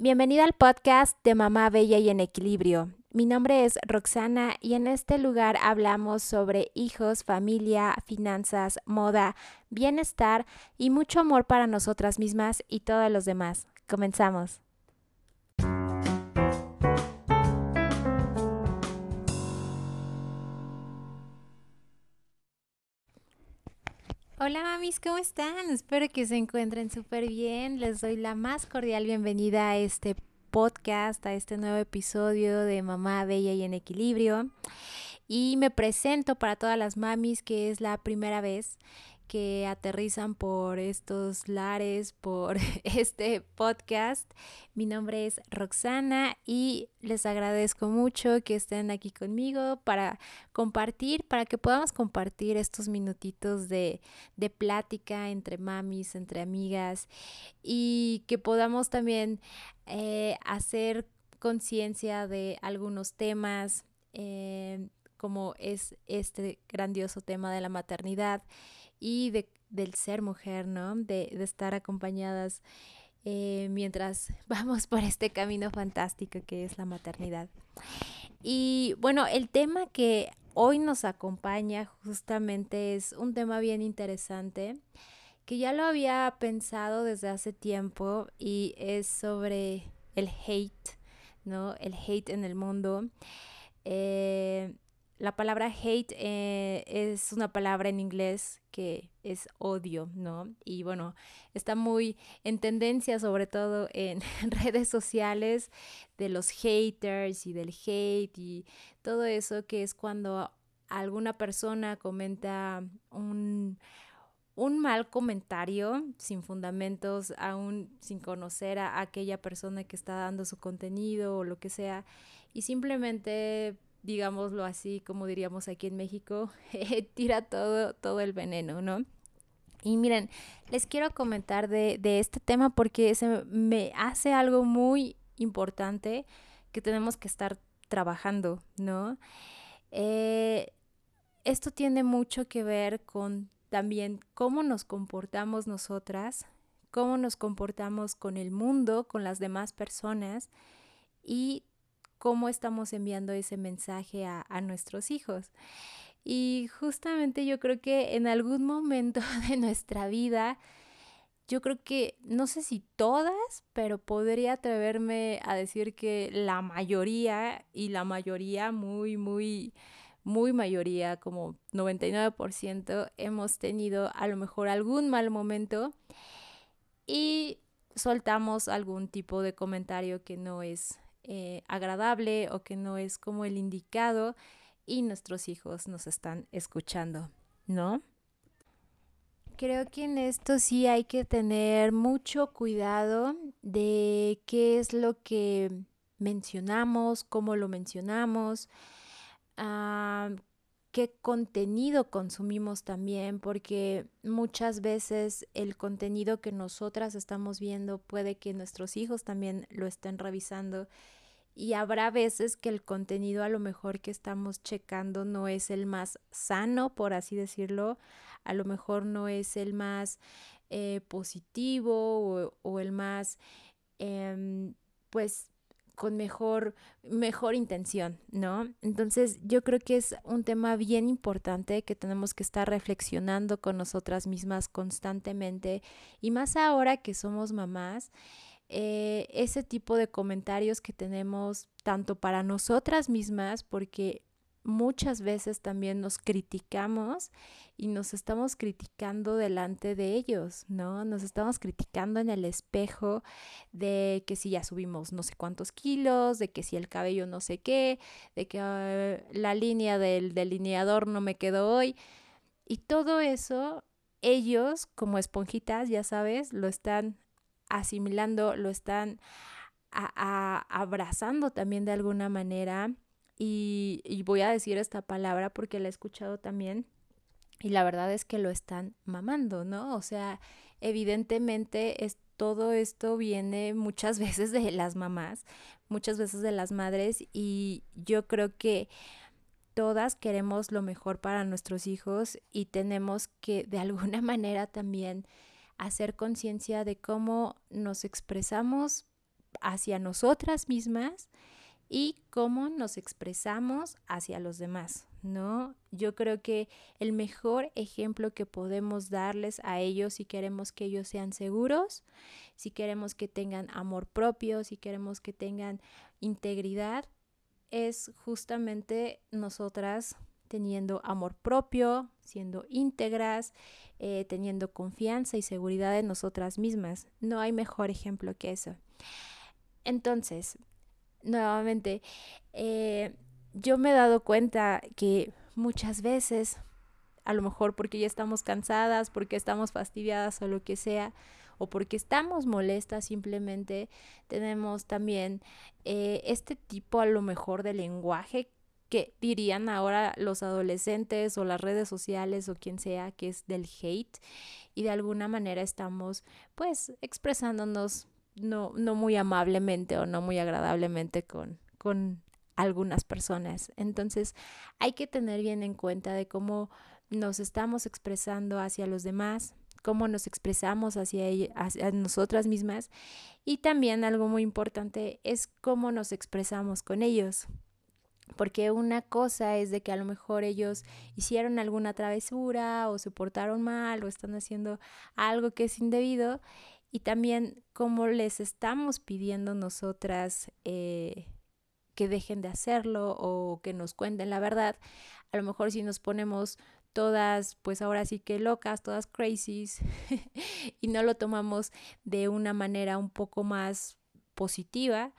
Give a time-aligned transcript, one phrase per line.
[0.00, 2.92] Bienvenida al podcast de Mamá Bella y en Equilibrio.
[3.10, 9.34] Mi nombre es Roxana y en este lugar hablamos sobre hijos, familia, finanzas, moda,
[9.70, 13.66] bienestar y mucho amor para nosotras mismas y todos los demás.
[13.88, 14.60] Comenzamos.
[24.40, 25.68] Hola mamis, ¿cómo están?
[25.70, 27.80] Espero que se encuentren súper bien.
[27.80, 30.14] Les doy la más cordial bienvenida a este
[30.52, 34.48] podcast, a este nuevo episodio de Mamá Bella y en Equilibrio.
[35.26, 38.78] Y me presento para todas las mamis que es la primera vez
[39.28, 44.28] que aterrizan por estos lares, por este podcast.
[44.74, 50.18] Mi nombre es Roxana y les agradezco mucho que estén aquí conmigo para
[50.52, 54.00] compartir, para que podamos compartir estos minutitos de,
[54.36, 57.06] de plática entre mamis, entre amigas
[57.62, 59.40] y que podamos también
[59.86, 61.06] eh, hacer
[61.38, 63.84] conciencia de algunos temas.
[64.14, 68.42] Eh, como es este grandioso tema de la maternidad
[69.00, 70.96] y de, del ser mujer, ¿no?
[70.96, 72.62] De, estar acompañadas
[73.24, 77.48] eh, mientras vamos por este camino fantástico que es la maternidad.
[78.42, 84.80] Y bueno, el tema que hoy nos acompaña justamente es un tema bien interesante
[85.44, 90.98] que ya lo había pensado desde hace tiempo y es sobre el hate,
[91.44, 91.74] ¿no?
[91.76, 93.08] El hate en el mundo.
[93.86, 94.74] Eh,
[95.18, 100.54] la palabra hate eh, es una palabra en inglés que es odio, ¿no?
[100.64, 101.14] Y bueno,
[101.54, 104.20] está muy en tendencia, sobre todo en
[104.62, 105.70] redes sociales,
[106.18, 108.64] de los haters y del hate y
[109.02, 110.52] todo eso, que es cuando
[110.88, 113.78] alguna persona comenta un,
[114.54, 120.58] un mal comentario sin fundamentos, aún sin conocer a aquella persona que está dando su
[120.58, 122.04] contenido o lo que sea,
[122.54, 126.50] y simplemente digámoslo así, como diríamos aquí en México,
[127.14, 129.04] tira todo, todo el veneno, ¿no?
[129.82, 130.28] Y miren,
[130.70, 136.26] les quiero comentar de, de este tema porque se me hace algo muy importante
[136.72, 137.58] que tenemos que estar
[137.88, 139.18] trabajando, ¿no?
[139.90, 140.72] Eh,
[141.44, 146.46] esto tiene mucho que ver con también cómo nos comportamos nosotras,
[146.90, 150.48] cómo nos comportamos con el mundo, con las demás personas
[151.22, 151.64] y
[152.18, 155.50] cómo estamos enviando ese mensaje a, nuestros hijos.
[156.24, 160.58] Y justamente yo creo que en algún momento de nuestra vida,
[161.46, 167.64] yo creo que, no sé si todas, pero podría atreverme a decir que la mayoría,
[167.72, 169.72] y la mayoría muy, muy,
[170.24, 175.94] muy mayoría, como 99%, hemos tenido a lo mejor algún mal momento
[177.06, 177.60] y
[177.96, 180.98] soltamos algún tipo de comentario que no es
[181.30, 184.34] eh, agradable o que no es como el indicado
[184.86, 187.30] y nuestros hijos nos están escuchando,
[187.66, 188.00] ¿no?
[189.58, 195.70] Creo que en esto sí hay que tener mucho cuidado de qué es lo que
[196.16, 198.70] mencionamos, cómo lo mencionamos,
[199.58, 200.30] ah,
[200.92, 208.54] qué contenido consumimos también, porque muchas veces el contenido que nosotras estamos viendo puede que
[208.54, 210.88] nuestros hijos también lo estén revisando
[211.58, 215.86] y habrá veces que el contenido a lo mejor que estamos checando no es el
[215.86, 217.98] más sano, por así decirlo,
[218.44, 220.20] a lo mejor no es el más
[220.70, 223.38] eh, positivo o, el más,
[223.98, 224.74] em,
[225.10, 225.50] pues,
[225.96, 228.72] con mejor, mejor intención, ¿no?
[228.80, 233.76] Entonces yo creo que es un tema bien importante que tenemos que estar reflexionando con
[233.76, 235.82] nosotras mismas constantemente
[236.20, 238.12] y más ahora que somos mamás
[238.68, 244.22] eh, ese tipo de comentarios que tenemos tanto para nosotras mismas, porque
[244.68, 247.30] muchas veces también nos criticamos
[247.76, 251.04] y nos estamos criticando delante de ellos, ¿no?
[251.04, 253.22] Nos estamos criticando en el espejo
[253.72, 257.40] de que si ya subimos no sé cuántos kilos, de que si el cabello no
[257.40, 257.98] sé qué,
[258.36, 261.96] de que ah, la línea del delineador no me quedó hoy.
[262.66, 263.84] Y todo eso,
[264.20, 267.16] ellos como esponjitas, ya sabes, lo están
[267.68, 269.20] asimilando, lo están
[269.90, 272.92] abrazando también de alguna manera.
[273.38, 276.86] Y, y voy a decir esta palabra porque la he escuchado también.
[277.60, 279.96] Y la verdad es que lo están mamando, ¿no?
[279.96, 280.40] O sea,
[280.80, 285.44] evidentemente es, todo esto viene muchas veces de las mamás,
[285.88, 288.88] muchas veces de las madres y yo creo que
[289.74, 295.26] todas queremos lo mejor para nuestros hijos y tenemos que de alguna manera también
[295.78, 299.06] hacer conciencia de cómo nos expresamos
[299.60, 301.28] hacia nosotras mismas
[301.88, 305.74] y cómo nos expresamos hacia los demás, ¿no?
[305.90, 311.08] Yo creo que el mejor ejemplo que podemos darles a ellos si queremos que ellos
[311.08, 312.04] sean seguros,
[312.56, 315.80] si queremos que tengan amor propio, si queremos que tengan
[316.20, 317.06] integridad,
[317.70, 320.16] es justamente nosotras
[320.48, 323.52] teniendo amor propio, siendo íntegras,
[323.98, 327.06] eh, teniendo confianza y seguridad en nosotras mismas.
[327.20, 328.76] No hay mejor ejemplo que eso.
[329.84, 330.58] Entonces,
[331.22, 332.02] nuevamente,
[332.52, 333.14] eh,
[333.54, 336.58] yo me he dado cuenta que muchas veces,
[337.24, 341.12] a lo mejor porque ya estamos cansadas, porque estamos fastidiadas o lo que sea,
[341.58, 343.88] o porque estamos molestas simplemente,
[344.28, 345.42] tenemos también
[345.84, 348.48] eh, este tipo a lo mejor de lenguaje
[348.88, 353.68] que dirían ahora los adolescentes o las redes sociales o quien sea que es del
[353.82, 354.18] hate
[354.74, 356.24] y de alguna manera estamos
[356.54, 358.06] pues expresándonos
[358.36, 362.22] no, no muy amablemente o no muy agradablemente con, con
[362.56, 363.72] algunas personas.
[363.76, 364.34] Entonces
[364.78, 366.70] hay que tener bien en cuenta de cómo
[367.10, 372.90] nos estamos expresando hacia los demás, cómo nos expresamos hacia, hacia nosotras mismas
[373.44, 377.46] y también algo muy importante es cómo nos expresamos con ellos.
[378.36, 380.84] Porque una cosa es de que a lo mejor ellos
[381.16, 384.78] hicieron alguna travesura o se portaron mal o están haciendo
[385.16, 386.40] algo que es indebido
[386.90, 391.26] y también cómo les estamos pidiendo nosotras eh,
[391.94, 394.76] que dejen de hacerlo o que nos cuenten la verdad.
[395.32, 396.58] A lo mejor si nos ponemos
[396.92, 399.80] todas, pues ahora sí que locas, todas crazies,
[400.80, 401.72] y no lo tomamos
[402.04, 403.98] de una manera un poco más
[404.34, 405.12] positiva,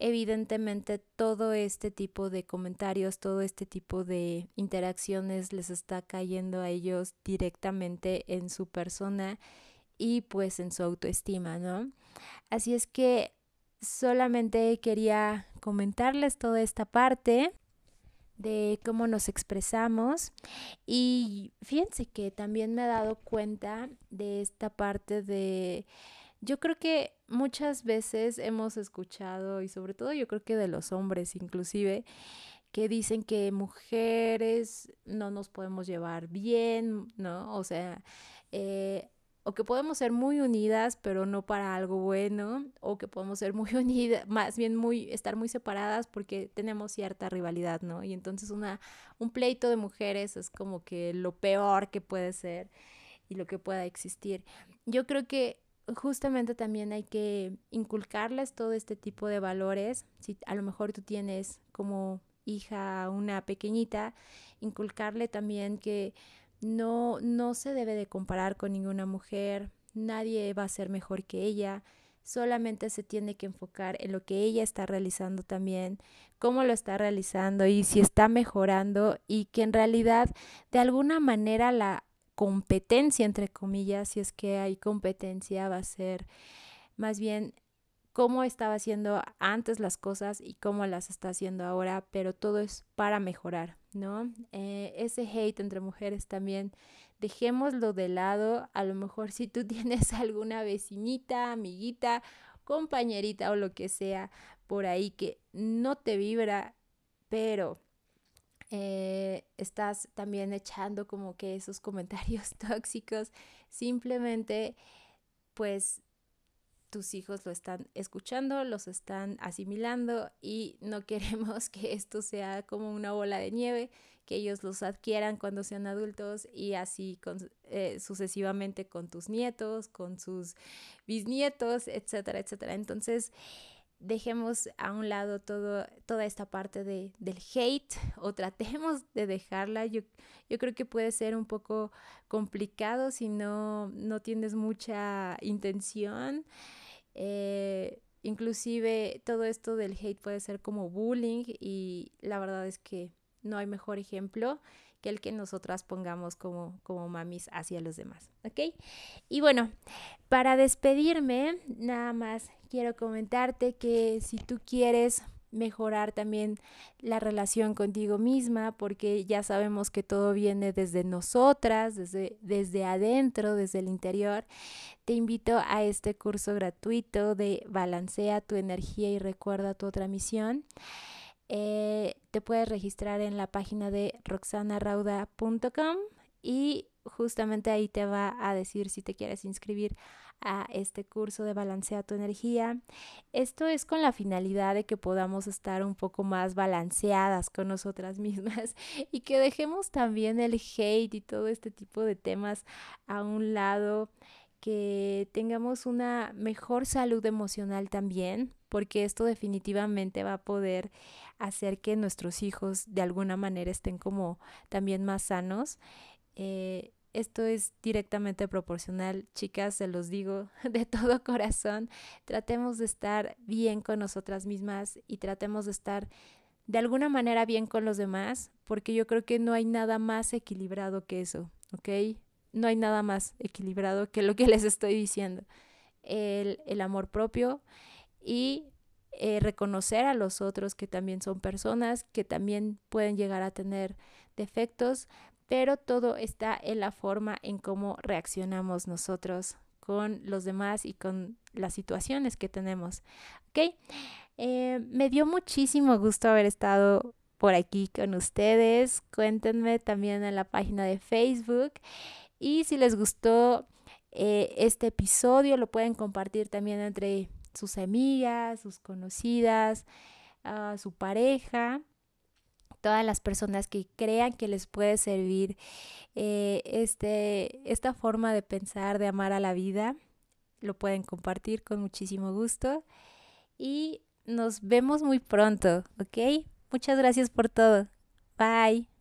[0.00, 6.70] evidentemente todo este tipo de comentarios, todo este tipo de interacciones les está cayendo a
[6.70, 9.38] ellos directamente en su persona
[9.98, 11.92] y pues en su autoestima, ¿no?
[12.48, 13.34] Así es que
[13.80, 17.52] solamente quería comentarles toda esta parte
[18.38, 20.32] de cómo nos expresamos
[20.86, 25.84] y fíjense que también me he dado cuenta de esta parte de
[26.40, 30.92] yo creo que muchas veces hemos escuchado y sobre todo yo creo que de los
[30.92, 32.04] hombres inclusive
[32.72, 37.54] que dicen que mujeres no nos podemos llevar bien, ¿no?
[37.56, 38.02] O sea,
[38.52, 39.10] eh,
[39.42, 43.54] o que podemos ser muy unidas, pero no para algo bueno, o que podemos ser
[43.54, 48.04] muy unidas, más bien muy, estar muy separadas porque tenemos cierta rivalidad, ¿no?
[48.04, 48.80] Y entonces una,
[49.18, 52.70] un pleito de mujeres es como que lo peor que puede ser
[53.28, 54.44] y lo que pueda existir.
[54.86, 55.60] Yo creo que
[55.94, 60.06] justamente también hay que inculcarles todo este tipo de valores.
[60.20, 64.14] Si a lo mejor tú tienes como hija una pequeñita,
[64.60, 66.14] inculcarle también que
[66.60, 71.42] no, no se debe de comparar con ninguna mujer, nadie va a ser mejor que
[71.42, 71.82] ella,
[72.22, 75.98] solamente se tiene que enfocar en lo que ella está realizando también,
[76.38, 80.30] cómo lo está realizando y si está mejorando y que en realidad
[80.70, 82.04] de alguna manera la
[82.40, 86.24] competencia, entre comillas, si es que hay competencia, va a ser
[86.96, 87.52] más bien
[88.14, 92.86] cómo estaba haciendo antes las cosas y cómo las está haciendo ahora, pero todo es
[92.94, 94.32] para mejorar, ¿no?
[94.52, 96.72] Eh, ese hate entre mujeres también,
[97.18, 102.22] dejémoslo de lado, a lo mejor si tú tienes alguna vecinita, amiguita,
[102.64, 104.30] compañerita o lo que sea
[104.66, 106.74] por ahí que no te vibra,
[107.28, 107.82] pero
[108.70, 113.32] eh, estás también echando como que esos comentarios tóxicos,
[113.68, 114.76] simplemente
[115.54, 116.02] pues
[116.90, 122.92] tus hijos lo están escuchando, los están asimilando y no queremos que esto sea como
[122.92, 123.90] una bola de nieve,
[124.26, 127.18] que ellos los adquieran cuando sean adultos y así
[127.64, 130.54] eh, sucesivamente con tus nietos, con sus
[131.06, 132.74] bisnietos, etcétera, etcétera.
[132.74, 133.32] Entonces,
[134.00, 139.86] dejemos a un lado todo, toda esta parte de, del hate o tratemos de dejarla.
[139.86, 140.02] Yo,
[140.48, 141.92] yo creo que puede ser un poco
[142.26, 146.44] complicado si no, no tienes mucha intención.
[147.14, 153.10] Eh, inclusive todo esto del hate puede ser como bullying y la verdad es que
[153.42, 154.60] no hay mejor ejemplo
[155.00, 158.74] que el que nosotras pongamos como, como mamis hacia los demás, ¿ok?
[159.28, 159.70] Y bueno,
[160.28, 166.58] para despedirme, nada más quiero comentarte que si tú quieres mejorar también
[167.00, 173.54] la relación contigo misma, porque ya sabemos que todo viene desde nosotras, desde, desde adentro,
[173.54, 174.44] desde el interior.
[175.04, 180.64] Te invito a este curso gratuito de Balancea tu energía y recuerda tu otra misión.
[181.52, 185.96] Eh, te puedes registrar en la página de roxanarauda.com
[186.42, 189.96] y justamente ahí te va a decir si te quieres inscribir
[190.40, 192.78] a este curso de Balancea tu energía.
[193.32, 198.18] Esto es con la finalidad de que podamos estar un poco más balanceadas con nosotras
[198.20, 198.76] mismas
[199.10, 202.64] y que dejemos también el hate y todo este tipo de temas
[203.08, 204.08] a un lado
[204.60, 210.90] que tengamos una mejor salud emocional también, porque esto definitivamente va a poder
[211.38, 214.38] hacer que nuestros hijos de alguna manera estén como
[214.70, 215.78] también más sanos.
[216.36, 221.90] Eh, esto es directamente proporcional, chicas, se los digo de todo corazón.
[222.24, 226.08] Tratemos de estar bien con nosotras mismas y tratemos de estar
[226.66, 230.32] de alguna manera bien con los demás, porque yo creo que no hay nada más
[230.32, 232.16] equilibrado que eso, ¿ok?
[232.52, 235.42] no hay nada más equilibrado que lo que les estoy diciendo.
[236.02, 237.60] El, el amor propio
[238.22, 238.70] y
[239.12, 243.96] eh, reconocer a los otros que también son personas, que también pueden llegar a tener
[244.36, 245.08] defectos,
[245.48, 251.36] pero todo está en la forma en cómo reaccionamos nosotros con los demás y con
[251.52, 253.02] las situaciones que tenemos.
[253.48, 253.74] ¿Ok?
[254.36, 259.02] Eh, me dio muchísimo gusto haber estado por aquí con ustedes.
[259.14, 261.72] Cuéntenme también en la página de Facebook.
[262.38, 263.66] Y si les gustó
[264.12, 269.84] eh, este episodio, lo pueden compartir también entre sus amigas, sus conocidas,
[270.78, 271.82] su pareja,
[272.80, 275.56] todas las personas que crean que les puede servir
[276.14, 279.96] eh, este, esta forma de pensar, de amar a la vida.
[280.60, 282.84] Lo pueden compartir con muchísimo gusto.
[283.58, 286.46] Y nos vemos muy pronto, ¿ok?
[286.70, 287.88] Muchas gracias por todo.
[288.38, 288.99] Bye.